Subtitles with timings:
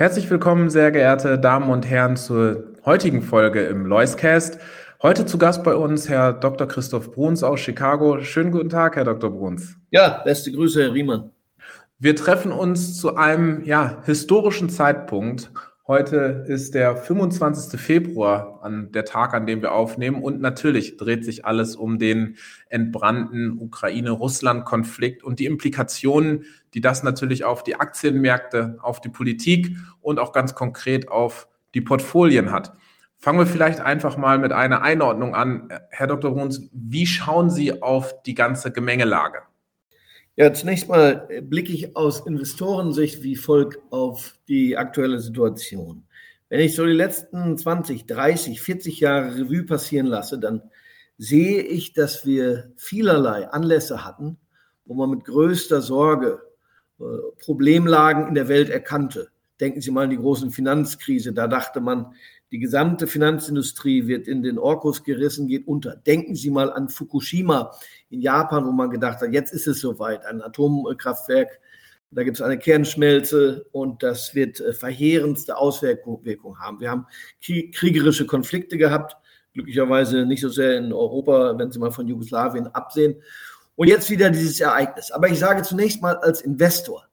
[0.00, 4.58] Herzlich willkommen, sehr geehrte Damen und Herren, zur heutigen Folge im Loiscast.
[5.02, 6.66] Heute zu Gast bei uns Herr Dr.
[6.66, 8.18] Christoph Bruns aus Chicago.
[8.22, 9.28] Schönen guten Tag, Herr Dr.
[9.28, 9.76] Bruns.
[9.90, 11.32] Ja, beste Grüße, Herr Riemann.
[11.98, 15.52] Wir treffen uns zu einem ja, historischen Zeitpunkt
[15.90, 17.80] Heute ist der 25.
[17.80, 20.22] Februar, an der Tag, an dem wir aufnehmen.
[20.22, 22.36] Und natürlich dreht sich alles um den
[22.68, 26.44] entbrannten Ukraine-Russland-Konflikt und die Implikationen,
[26.74, 31.80] die das natürlich auf die Aktienmärkte, auf die Politik und auch ganz konkret auf die
[31.80, 32.72] Portfolien hat.
[33.18, 35.70] Fangen wir vielleicht einfach mal mit einer Einordnung an.
[35.90, 36.30] Herr Dr.
[36.30, 39.40] Bruns, wie schauen Sie auf die ganze Gemengelage?
[40.40, 46.04] Ja, zunächst mal blicke ich aus Investorensicht wie folgt auf die aktuelle Situation.
[46.48, 50.62] Wenn ich so die letzten 20, 30, 40 Jahre Revue passieren lasse, dann
[51.18, 54.38] sehe ich, dass wir vielerlei Anlässe hatten,
[54.86, 56.40] wo man mit größter Sorge
[57.00, 57.04] äh,
[57.44, 59.28] Problemlagen in der Welt erkannte.
[59.60, 61.32] Denken Sie mal an die großen Finanzkrise.
[61.32, 62.14] Da dachte man,
[62.50, 65.94] die gesamte Finanzindustrie wird in den Orkus gerissen, geht unter.
[65.94, 67.72] Denken Sie mal an Fukushima
[68.08, 71.60] in Japan, wo man gedacht hat, jetzt ist es soweit, ein Atomkraftwerk,
[72.12, 76.80] da gibt es eine Kernschmelze und das wird äh, verheerendste Auswirkungen haben.
[76.80, 77.06] Wir haben
[77.40, 79.16] kriegerische Konflikte gehabt,
[79.52, 83.22] glücklicherweise nicht so sehr in Europa, wenn Sie mal von Jugoslawien absehen.
[83.76, 85.12] Und jetzt wieder dieses Ereignis.
[85.12, 87.06] Aber ich sage zunächst mal als Investor,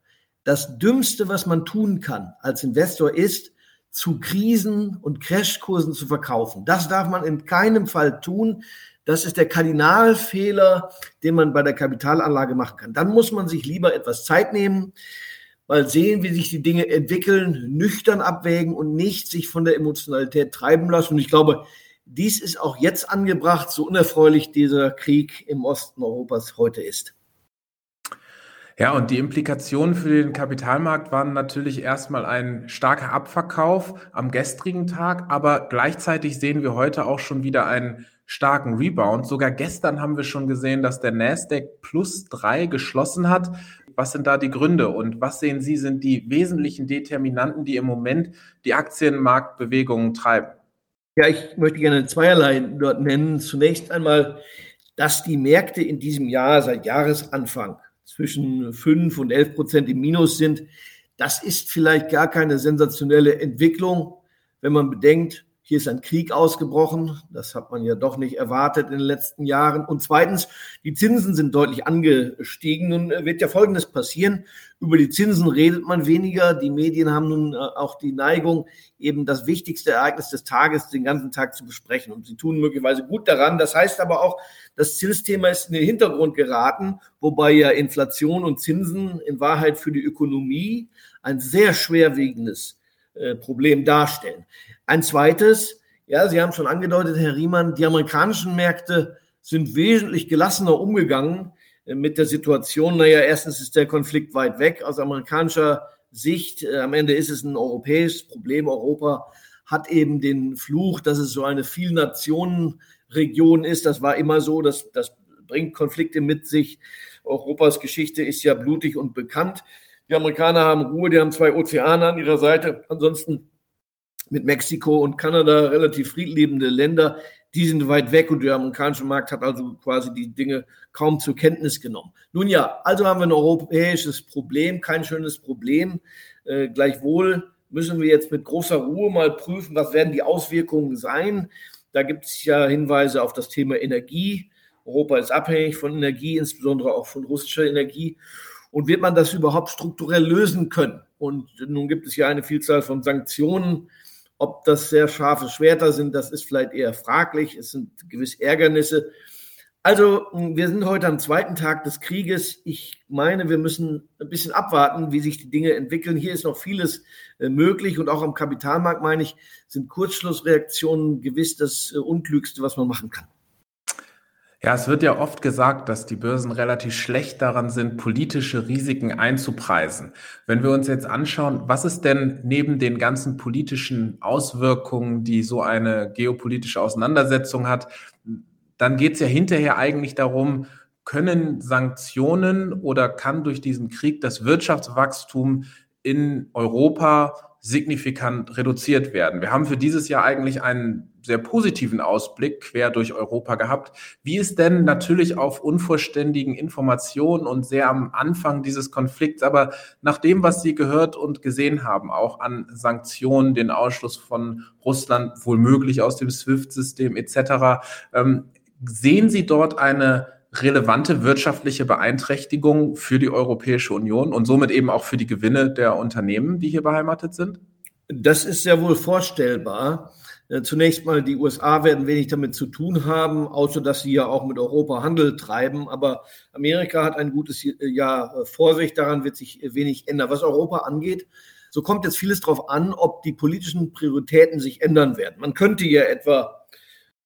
[0.47, 3.51] das Dümmste, was man tun kann als Investor ist,
[3.91, 6.63] zu Krisen und Crashkursen zu verkaufen.
[6.63, 8.63] Das darf man in keinem Fall tun.
[9.03, 10.89] Das ist der Kardinalfehler,
[11.21, 12.93] den man bei der Kapitalanlage machen kann.
[12.93, 14.93] Dann muss man sich lieber etwas Zeit nehmen,
[15.67, 20.53] mal sehen, wie sich die Dinge entwickeln, nüchtern abwägen und nicht sich von der Emotionalität
[20.53, 21.15] treiben lassen.
[21.15, 21.65] Und ich glaube,
[22.05, 27.16] dies ist auch jetzt angebracht, so unerfreulich dieser Krieg im Osten Europas heute ist.
[28.79, 34.85] Ja, und die Implikationen für den Kapitalmarkt waren natürlich erstmal ein starker Abverkauf am gestrigen
[34.85, 39.25] Tag, aber gleichzeitig sehen wir heute auch schon wieder einen starken Rebound.
[39.25, 43.49] Sogar gestern haben wir schon gesehen, dass der Nasdaq plus drei geschlossen hat.
[43.95, 47.85] Was sind da die Gründe und was sehen Sie sind die wesentlichen Determinanten, die im
[47.85, 50.49] Moment die Aktienmarktbewegungen treiben?
[51.15, 53.39] Ja, ich möchte gerne zweierlei dort nennen.
[53.39, 54.37] Zunächst einmal,
[54.95, 57.77] dass die Märkte in diesem Jahr seit Jahresanfang
[58.17, 60.63] zwischen 5 und 11 Prozent im Minus sind.
[61.17, 64.15] Das ist vielleicht gar keine sensationelle Entwicklung,
[64.61, 67.21] wenn man bedenkt, hier ist ein Krieg ausgebrochen.
[67.29, 69.83] Das hat man ja doch nicht erwartet in den letzten Jahren.
[69.83, 70.47] Und zweitens,
[70.85, 72.87] die Zinsen sind deutlich angestiegen.
[72.87, 74.45] Nun wird ja Folgendes passieren.
[74.79, 76.53] Über die Zinsen redet man weniger.
[76.53, 78.67] Die Medien haben nun äh, auch die Neigung,
[78.97, 82.13] eben das wichtigste Ereignis des Tages den ganzen Tag zu besprechen.
[82.13, 83.57] Und sie tun möglicherweise gut daran.
[83.57, 84.39] Das heißt aber auch,
[84.77, 89.91] das Zinsthema ist in den Hintergrund geraten, wobei ja Inflation und Zinsen in Wahrheit für
[89.91, 90.87] die Ökonomie
[91.21, 92.77] ein sehr schwerwiegendes
[93.19, 94.45] äh, Problem darstellen.
[94.85, 100.79] Ein zweites, ja, Sie haben schon angedeutet, Herr Riemann, die amerikanischen Märkte sind wesentlich gelassener
[100.79, 101.53] umgegangen
[101.85, 102.97] äh, mit der Situation.
[102.97, 106.63] Naja, erstens ist der Konflikt weit weg aus amerikanischer Sicht.
[106.63, 108.67] Äh, am Ende ist es ein europäisches Problem.
[108.67, 109.31] Europa
[109.65, 113.85] hat eben den Fluch, dass es so eine Vielnationenregion ist.
[113.85, 114.61] Das war immer so.
[114.61, 115.11] Das, das
[115.45, 116.79] bringt Konflikte mit sich.
[117.23, 119.63] Europas Geschichte ist ja blutig und bekannt.
[120.09, 122.85] Die Amerikaner haben Ruhe, die haben zwei Ozeane an ihrer Seite.
[122.89, 123.49] Ansonsten
[124.29, 127.17] mit Mexiko und Kanada relativ friedlebende Länder,
[127.53, 131.35] die sind weit weg und der amerikanische Markt hat also quasi die Dinge kaum zur
[131.35, 132.13] Kenntnis genommen.
[132.31, 135.99] Nun ja, also haben wir ein europäisches Problem, kein schönes Problem.
[136.45, 141.49] Äh, gleichwohl müssen wir jetzt mit großer Ruhe mal prüfen, was werden die Auswirkungen sein.
[141.91, 144.49] Da gibt es ja Hinweise auf das Thema Energie.
[144.85, 148.17] Europa ist abhängig von Energie, insbesondere auch von russischer Energie.
[148.71, 151.01] Und wird man das überhaupt strukturell lösen können?
[151.17, 153.89] Und nun gibt es ja eine Vielzahl von Sanktionen,
[154.37, 157.57] ob das sehr scharfe Schwerter sind, das ist vielleicht eher fraglich.
[157.57, 159.11] Es sind gewisse Ärgernisse.
[159.81, 162.59] Also, wir sind heute am zweiten Tag des Krieges.
[162.65, 166.17] Ich meine, wir müssen ein bisschen abwarten, wie sich die Dinge entwickeln.
[166.17, 167.03] Hier ist noch vieles
[167.39, 169.35] äh, möglich und auch am Kapitalmarkt, meine ich,
[169.67, 173.27] sind Kurzschlussreaktionen gewiss das äh, Unklügste, was man machen kann.
[174.63, 179.19] Ja, es wird ja oft gesagt, dass die Börsen relativ schlecht daran sind, politische Risiken
[179.19, 180.13] einzupreisen.
[180.47, 185.61] Wenn wir uns jetzt anschauen, was ist denn neben den ganzen politischen Auswirkungen, die so
[185.61, 187.87] eine geopolitische Auseinandersetzung hat,
[188.79, 190.65] dann geht es ja hinterher eigentlich darum,
[191.05, 195.65] können Sanktionen oder kann durch diesen Krieg das Wirtschaftswachstum
[196.01, 199.41] in Europa signifikant reduziert werden.
[199.41, 203.91] Wir haben für dieses Jahr eigentlich einen sehr positiven Ausblick quer durch Europa gehabt.
[204.23, 209.71] Wie ist denn natürlich auf unvollständigen Informationen und sehr am Anfang dieses Konflikts, aber
[210.01, 215.33] nach dem, was Sie gehört und gesehen haben, auch an Sanktionen, den Ausschluss von Russland
[215.45, 215.57] wohl
[216.01, 217.81] aus dem SWIFT-System etc.,
[218.13, 218.45] ähm,
[218.85, 225.03] sehen Sie dort eine relevante wirtschaftliche Beeinträchtigung für die Europäische Union und somit eben auch
[225.03, 227.59] für die Gewinne der Unternehmen, die hier beheimatet sind?
[228.07, 230.13] Das ist sehr wohl vorstellbar.
[230.49, 234.27] Äh, zunächst mal, die USA werden wenig damit zu tun haben, außer dass sie ja
[234.27, 235.89] auch mit Europa Handel treiben.
[235.89, 236.23] Aber
[236.53, 240.29] Amerika hat ein gutes Jahr vor sich, daran wird sich wenig ändern.
[240.29, 241.27] Was Europa angeht,
[241.69, 245.35] so kommt jetzt vieles darauf an, ob die politischen Prioritäten sich ändern werden.
[245.39, 246.66] Man könnte ja etwa äh,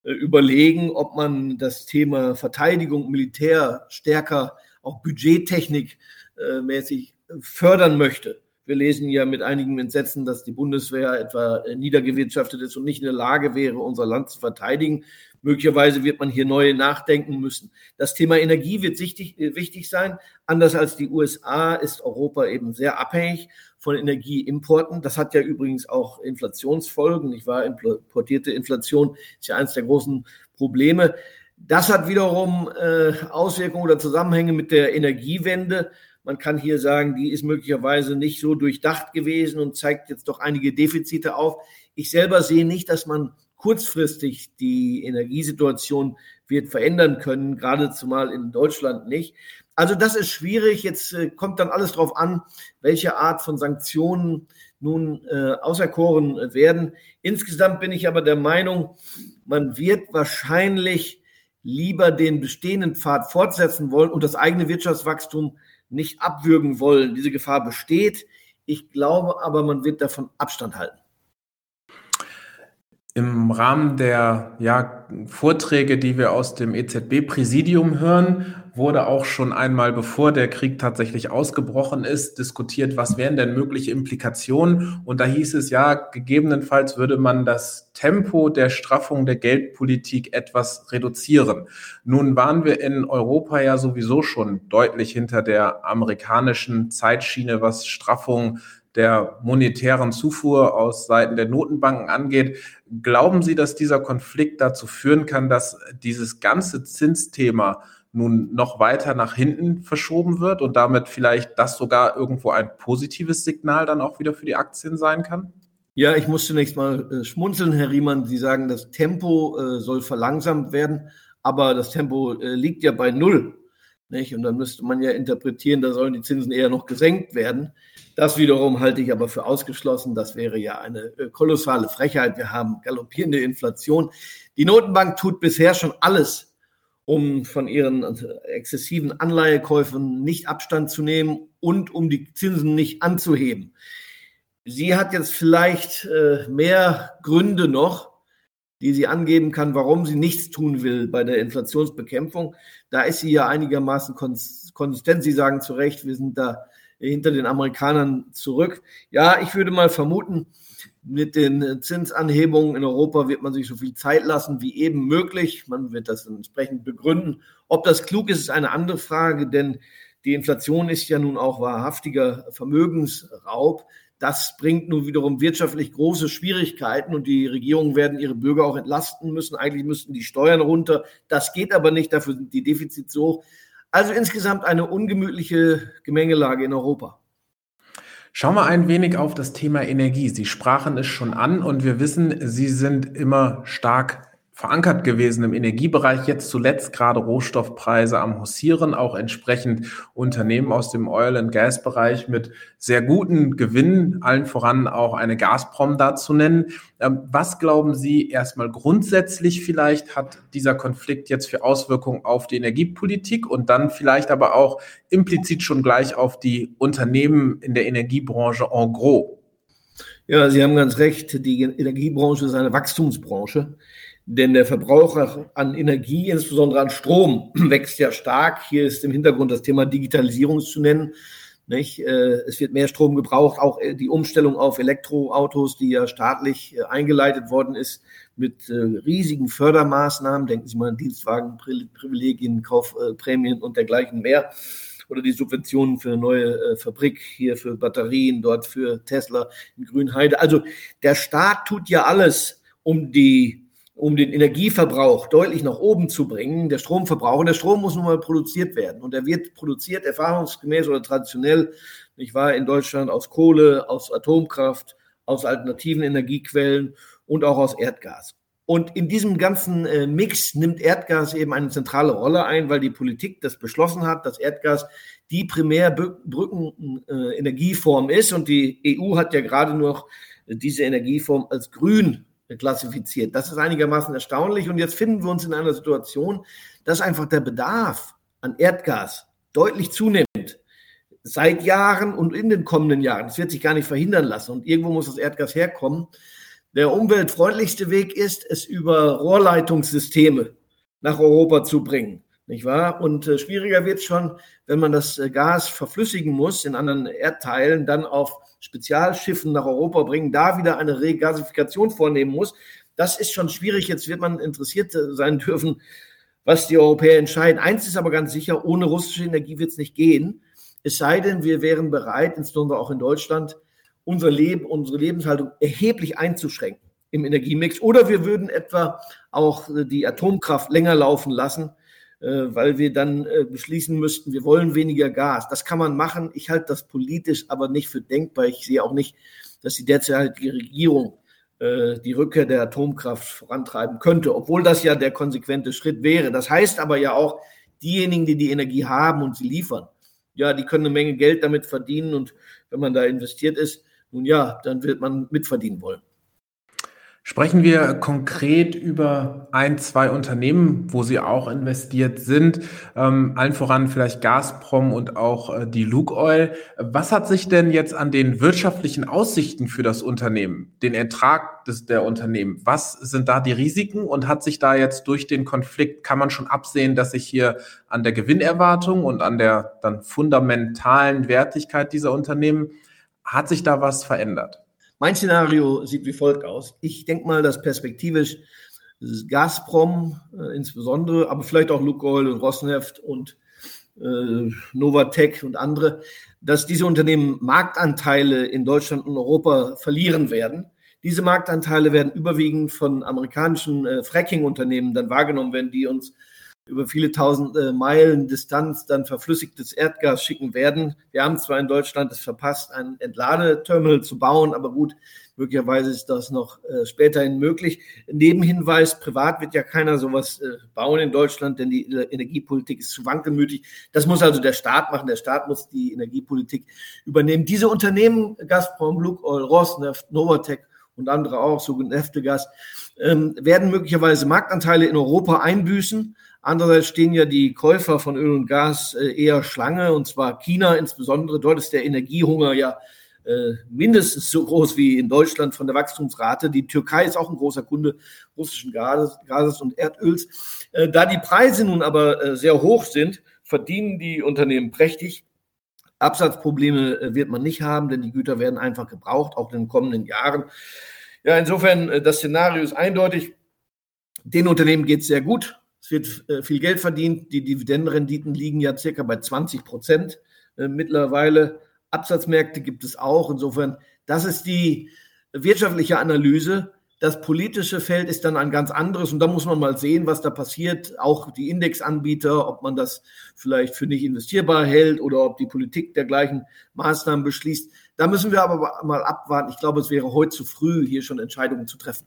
[0.03, 5.97] überlegen, ob man das Thema Verteidigung, Militär stärker auch budgettechnik
[6.37, 8.41] äh, mäßig fördern möchte.
[8.65, 12.99] Wir lesen ja mit einigem Entsetzen, dass die Bundeswehr etwa äh, niedergewirtschaftet ist und nicht
[12.99, 15.03] in der Lage wäre, unser Land zu verteidigen.
[15.41, 17.71] Möglicherweise wird man hier neu nachdenken müssen.
[17.97, 20.17] Das Thema Energie wird wichtig, wichtig sein.
[20.45, 23.49] Anders als die USA ist Europa eben sehr abhängig
[23.81, 25.01] von Energieimporten.
[25.01, 27.33] Das hat ja übrigens auch Inflationsfolgen.
[27.33, 30.25] Ich war importierte Inflation ist ja eines der großen
[30.55, 31.15] Probleme.
[31.57, 35.91] Das hat wiederum äh, Auswirkungen oder Zusammenhänge mit der Energiewende.
[36.23, 40.39] Man kann hier sagen, die ist möglicherweise nicht so durchdacht gewesen und zeigt jetzt doch
[40.39, 41.57] einige Defizite auf.
[41.95, 46.17] Ich selber sehe nicht, dass man kurzfristig die Energiesituation
[46.47, 49.33] wird verändern können, gerade zumal in Deutschland nicht.
[49.81, 50.83] Also das ist schwierig.
[50.83, 52.43] Jetzt äh, kommt dann alles darauf an,
[52.81, 54.47] welche Art von Sanktionen
[54.79, 56.93] nun äh, auserkoren werden.
[57.23, 58.95] Insgesamt bin ich aber der Meinung,
[59.43, 61.23] man wird wahrscheinlich
[61.63, 65.57] lieber den bestehenden Pfad fortsetzen wollen und das eigene Wirtschaftswachstum
[65.89, 67.15] nicht abwürgen wollen.
[67.15, 68.27] Diese Gefahr besteht.
[68.67, 70.99] Ich glaube aber, man wird davon Abstand halten.
[73.15, 79.91] Im Rahmen der ja, Vorträge, die wir aus dem EZB-Präsidium hören, wurde auch schon einmal,
[79.91, 85.01] bevor der Krieg tatsächlich ausgebrochen ist, diskutiert, was wären denn mögliche Implikationen.
[85.03, 90.91] Und da hieß es ja, gegebenenfalls würde man das Tempo der Straffung der Geldpolitik etwas
[90.91, 91.67] reduzieren.
[92.03, 98.59] Nun waren wir in Europa ja sowieso schon deutlich hinter der amerikanischen Zeitschiene, was Straffung
[98.95, 102.57] der monetären Zufuhr aus Seiten der Notenbanken angeht.
[103.01, 107.83] Glauben Sie, dass dieser Konflikt dazu führen kann, dass dieses ganze Zinsthema
[108.13, 113.43] nun noch weiter nach hinten verschoben wird und damit vielleicht das sogar irgendwo ein positives
[113.43, 115.53] Signal dann auch wieder für die Aktien sein kann?
[115.93, 118.25] Ja, ich muss zunächst mal äh, schmunzeln, Herr Riemann.
[118.25, 121.09] Sie sagen, das Tempo äh, soll verlangsamt werden,
[121.43, 123.57] aber das Tempo äh, liegt ja bei Null.
[124.07, 124.35] Nicht?
[124.35, 127.71] Und dann müsste man ja interpretieren, da sollen die Zinsen eher noch gesenkt werden.
[128.15, 130.15] Das wiederum halte ich aber für ausgeschlossen.
[130.15, 132.37] Das wäre ja eine kolossale Frechheit.
[132.37, 134.11] Wir haben galoppierende Inflation.
[134.57, 136.50] Die Notenbank tut bisher schon alles,
[137.11, 138.05] um von ihren
[138.45, 143.73] exzessiven Anleihekäufen nicht Abstand zu nehmen und um die Zinsen nicht anzuheben.
[144.63, 148.13] Sie hat jetzt vielleicht äh, mehr Gründe noch,
[148.79, 152.55] die sie angeben kann, warum sie nichts tun will bei der Inflationsbekämpfung.
[152.89, 155.21] Da ist sie ja einigermaßen konsistent.
[155.21, 156.63] Sie sagen zu Recht, wir sind da
[156.97, 158.83] hinter den Amerikanern zurück.
[159.09, 160.47] Ja, ich würde mal vermuten,
[161.03, 165.67] mit den Zinsanhebungen in Europa wird man sich so viel Zeit lassen wie eben möglich.
[165.67, 167.41] Man wird das entsprechend begründen.
[167.67, 169.79] Ob das klug ist, ist eine andere Frage, denn
[170.25, 173.85] die Inflation ist ja nun auch wahrhaftiger Vermögensraub.
[174.19, 179.31] Das bringt nun wiederum wirtschaftlich große Schwierigkeiten und die Regierungen werden ihre Bürger auch entlasten
[179.31, 179.55] müssen.
[179.55, 181.05] Eigentlich müssten die Steuern runter.
[181.27, 183.43] Das geht aber nicht, dafür sind die Defizite so hoch.
[183.89, 187.20] Also insgesamt eine ungemütliche Gemengelage in Europa.
[188.33, 190.29] Schauen wir ein wenig auf das Thema Energie.
[190.29, 194.30] Sie sprachen es schon an und wir wissen, Sie sind immer stark
[194.61, 201.07] verankert gewesen im Energiebereich, jetzt zuletzt gerade Rohstoffpreise am Hussieren, auch entsprechend Unternehmen aus dem
[201.07, 206.67] Oil- and Gas-Bereich mit sehr guten Gewinnen, allen voran auch eine Gazprom da zu nennen.
[206.99, 212.57] Ähm, was glauben Sie erstmal grundsätzlich vielleicht hat dieser Konflikt jetzt für Auswirkungen auf die
[212.57, 218.67] Energiepolitik und dann vielleicht aber auch implizit schon gleich auf die Unternehmen in der Energiebranche
[218.71, 219.39] en gros?
[220.27, 221.43] Ja, Sie haben ganz recht.
[221.45, 223.75] Die Energiebranche ist eine Wachstumsbranche
[224.33, 225.17] Denn der Verbrauch
[225.55, 228.61] an Energie, insbesondere an Strom, wächst ja stark.
[228.69, 231.13] Hier ist im Hintergrund das Thema Digitalisierung zu nennen.
[231.67, 231.99] Nicht?
[231.99, 236.77] Äh, es wird mehr Strom gebraucht, auch äh, die Umstellung auf Elektroautos, die ja staatlich
[236.77, 238.03] äh, eingeleitet worden ist
[238.37, 240.47] mit riesigen Fördermaßnahmen.
[240.47, 244.51] Denken Sie mal an Dienstwagenprivilegien, Kaufprämien und dergleichen mehr.
[245.09, 250.39] Oder die Subventionen für eine neue Fabrik hier für Batterien, dort für Tesla in Grünheide.
[250.39, 250.61] Also
[251.03, 256.69] der Staat tut ja alles, um die um den Energieverbrauch deutlich nach oben zu bringen,
[256.69, 257.39] der Stromverbrauch.
[257.39, 259.01] Und der Strom muss nun mal produziert werden.
[259.01, 261.73] Und er wird produziert erfahrungsgemäß oder traditionell,
[262.15, 264.95] ich war in Deutschland aus Kohle, aus Atomkraft,
[265.25, 266.95] aus alternativen Energiequellen
[267.25, 268.35] und auch aus Erdgas.
[268.65, 272.89] Und in diesem ganzen äh, Mix nimmt Erdgas eben eine zentrale Rolle ein, weil die
[272.89, 274.85] Politik das beschlossen hat, dass Erdgas
[275.29, 278.31] die Primärbrückenenergieform äh, ist.
[278.31, 280.07] Und die EU hat ja gerade noch
[280.47, 282.25] diese Energieform als grün
[282.57, 283.35] klassifiziert.
[283.35, 284.69] Das ist einigermaßen erstaunlich.
[284.69, 286.45] Und jetzt finden wir uns in einer Situation,
[286.83, 290.27] dass einfach der Bedarf an Erdgas deutlich zunimmt.
[291.23, 293.27] Seit Jahren und in den kommenden Jahren.
[293.27, 294.53] Das wird sich gar nicht verhindern lassen.
[294.53, 296.07] Und irgendwo muss das Erdgas herkommen.
[296.73, 300.55] Der umweltfreundlichste Weg ist, es über Rohrleitungssysteme
[301.01, 302.23] nach Europa zu bringen.
[302.51, 302.99] Nicht wahr?
[302.99, 307.05] Und äh, schwieriger wird es schon, wenn man das äh, Gas verflüssigen muss in anderen
[307.05, 312.53] Erdteilen, dann auf Spezialschiffen nach Europa bringen, da wieder eine Regasifikation vornehmen muss.
[312.97, 313.87] Das ist schon schwierig.
[313.87, 315.81] Jetzt wird man interessiert sein dürfen,
[316.43, 317.57] was die Europäer entscheiden.
[317.57, 320.43] Eins ist aber ganz sicher, ohne russische Energie wird es nicht gehen.
[320.83, 323.55] Es sei denn, wir wären bereit, insbesondere auch in Deutschland,
[324.03, 327.81] unser Leben, unsere Lebenshaltung erheblich einzuschränken im Energiemix.
[327.81, 328.99] Oder wir würden etwa
[329.31, 331.80] auch die Atomkraft länger laufen lassen, äh,
[332.27, 335.49] weil wir dann äh, beschließen müssten, wir wollen weniger Gas.
[335.49, 336.29] Das kann man machen.
[336.33, 338.45] Ich halte das politisch aber nicht für denkbar.
[338.45, 339.15] Ich sehe auch nicht,
[339.61, 341.17] dass die derzeitige Regierung
[341.59, 346.31] äh, die Rückkehr der Atomkraft vorantreiben könnte, obwohl das ja der konsequente Schritt wäre.
[346.31, 347.39] Das heißt aber ja auch,
[347.81, 349.87] diejenigen, die die Energie haben und sie liefern,
[350.35, 352.33] ja, die können eine Menge Geld damit verdienen und
[352.69, 356.01] wenn man da investiert ist, nun ja, dann wird man mitverdienen wollen.
[357.23, 362.61] Sprechen wir konkret über ein, zwei Unternehmen, wo Sie auch investiert sind,
[362.95, 366.53] ähm, allen voran vielleicht Gazprom und auch äh, die Lukoil.
[366.77, 371.85] Was hat sich denn jetzt an den wirtschaftlichen Aussichten für das Unternehmen, den Ertrag des,
[371.85, 376.03] der Unternehmen, was sind da die Risiken und hat sich da jetzt durch den Konflikt,
[376.03, 381.27] kann man schon absehen, dass sich hier an der Gewinnerwartung und an der dann fundamentalen
[381.27, 382.71] Wertigkeit dieser Unternehmen,
[383.23, 384.63] hat sich da was verändert?
[385.01, 386.75] Mein Szenario sieht wie folgt aus.
[386.79, 388.37] Ich denke mal, dass perspektivisch
[389.27, 393.35] Gazprom äh, insbesondere, aber vielleicht auch Lukoil und Rosneft und
[393.99, 396.03] äh, Novatec und andere,
[396.39, 400.67] dass diese Unternehmen Marktanteile in Deutschland und Europa verlieren werden.
[401.01, 406.13] Diese Marktanteile werden überwiegend von amerikanischen äh, Fracking-Unternehmen dann wahrgenommen werden, die uns
[406.71, 410.95] über viele tausend äh, Meilen Distanz dann verflüssigtes Erdgas schicken werden.
[411.11, 414.95] Wir haben zwar in Deutschland es verpasst, ein Entladeterminal zu bauen, aber gut,
[415.35, 417.79] möglicherweise ist das noch äh, späterhin möglich.
[418.11, 422.91] Nebenhinweis, privat wird ja keiner sowas äh, bauen in Deutschland, denn die äh, Energiepolitik ist
[422.91, 423.63] zu wankelmütig.
[423.91, 425.07] Das muss also der Staat machen.
[425.07, 426.65] Der Staat muss die Energiepolitik
[427.05, 427.45] übernehmen.
[427.45, 432.47] Diese Unternehmen, Gazprom, Lukoil, Rosneft, Novatec und andere auch, so Neftegas,
[432.99, 438.47] ähm, werden möglicherweise Marktanteile in Europa einbüßen Andererseits stehen ja die Käufer von Öl und
[438.47, 441.39] Gas äh, eher Schlange, und zwar China insbesondere.
[441.39, 442.79] Dort ist der Energiehunger ja
[443.23, 446.49] äh, mindestens so groß wie in Deutschland von der Wachstumsrate.
[446.49, 447.95] Die Türkei ist auch ein großer Kunde
[448.35, 450.27] russischen Gases, Gases und Erdöls.
[450.71, 455.23] Äh, da die Preise nun aber sehr hoch sind, verdienen die Unternehmen prächtig.
[456.01, 460.05] Absatzprobleme wird man nicht haben, denn die Güter werden einfach gebraucht, auch in den kommenden
[460.05, 460.45] Jahren.
[461.23, 463.35] Ja, insofern, das Szenario ist eindeutig.
[464.23, 465.59] Den Unternehmen geht es sehr gut.
[465.81, 467.31] Es wird äh, viel Geld verdient.
[467.31, 470.19] Die Dividendenrenditen liegen ja circa bei 20 Prozent
[470.57, 471.59] äh, mittlerweile.
[471.89, 473.29] Absatzmärkte gibt es auch.
[473.29, 474.89] Insofern, das ist die
[475.33, 476.73] wirtschaftliche Analyse.
[477.01, 480.21] Das politische Feld ist dann ein ganz anderes und da muss man mal sehen, was
[480.21, 480.99] da passiert.
[480.99, 483.01] Auch die Indexanbieter, ob man das
[483.35, 486.43] vielleicht für nicht investierbar hält oder ob die Politik dergleichen
[486.75, 487.71] Maßnahmen beschließt.
[487.97, 489.49] Da müssen wir aber mal abwarten.
[489.49, 492.05] Ich glaube, es wäre heute zu früh, hier schon Entscheidungen zu treffen.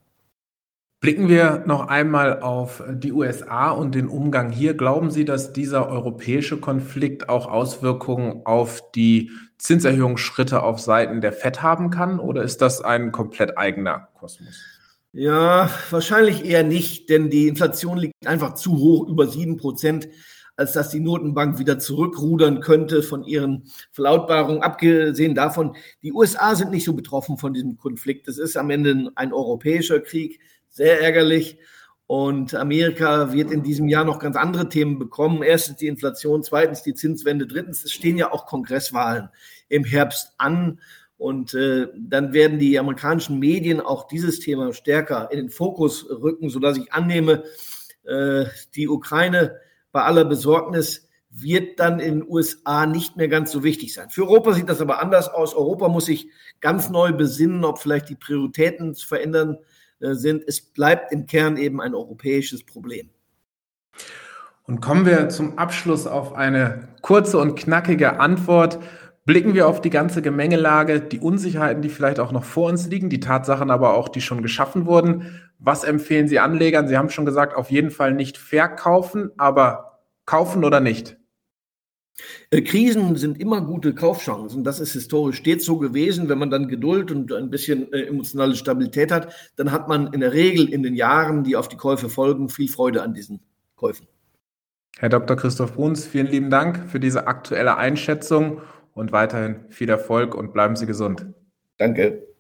[1.00, 4.74] Blicken wir noch einmal auf die USA und den Umgang hier.
[4.74, 11.62] Glauben Sie, dass dieser europäische Konflikt auch Auswirkungen auf die Zinserhöhungsschritte auf Seiten der FED
[11.62, 14.73] haben kann oder ist das ein komplett eigener Kosmos?
[15.16, 20.08] Ja, wahrscheinlich eher nicht, denn die Inflation liegt einfach zu hoch, über sieben Prozent,
[20.56, 24.62] als dass die Notenbank wieder zurückrudern könnte von ihren Verlautbarungen.
[24.62, 28.26] Abgesehen davon, die USA sind nicht so betroffen von diesem Konflikt.
[28.26, 31.58] Es ist am Ende ein europäischer Krieg sehr ärgerlich.
[32.08, 35.44] Und Amerika wird in diesem Jahr noch ganz andere Themen bekommen.
[35.44, 39.28] Erstens die Inflation, zweitens die Zinswende, drittens, es stehen ja auch Kongresswahlen
[39.68, 40.80] im Herbst an.
[41.16, 46.50] Und äh, dann werden die amerikanischen Medien auch dieses Thema stärker in den Fokus rücken,
[46.50, 47.44] sodass ich annehme,
[48.04, 48.44] äh,
[48.74, 49.56] die Ukraine
[49.92, 54.10] bei aller Besorgnis wird dann in den USA nicht mehr ganz so wichtig sein.
[54.10, 55.54] Für Europa sieht das aber anders aus.
[55.54, 56.28] Europa muss sich
[56.60, 59.58] ganz neu besinnen, ob vielleicht die Prioritäten zu verändern
[60.00, 60.44] äh, sind.
[60.46, 63.10] Es bleibt im Kern eben ein europäisches Problem.
[64.66, 68.78] Und kommen wir zum Abschluss auf eine kurze und knackige Antwort.
[69.26, 73.08] Blicken wir auf die ganze Gemengelage, die Unsicherheiten, die vielleicht auch noch vor uns liegen,
[73.08, 75.40] die Tatsachen aber auch, die schon geschaffen wurden.
[75.58, 76.88] Was empfehlen Sie Anlegern?
[76.88, 81.16] Sie haben schon gesagt, auf jeden Fall nicht verkaufen, aber kaufen oder nicht?
[82.50, 84.62] Äh, Krisen sind immer gute Kaufchancen.
[84.62, 86.28] Das ist historisch stets so gewesen.
[86.28, 90.20] Wenn man dann Geduld und ein bisschen äh, emotionale Stabilität hat, dann hat man in
[90.20, 93.40] der Regel in den Jahren, die auf die Käufe folgen, viel Freude an diesen
[93.74, 94.06] Käufen.
[94.98, 95.36] Herr Dr.
[95.36, 98.60] Christoph Bruns, vielen lieben Dank für diese aktuelle Einschätzung
[98.94, 101.26] und weiterhin viel Erfolg und bleiben Sie gesund.
[101.76, 102.33] Danke.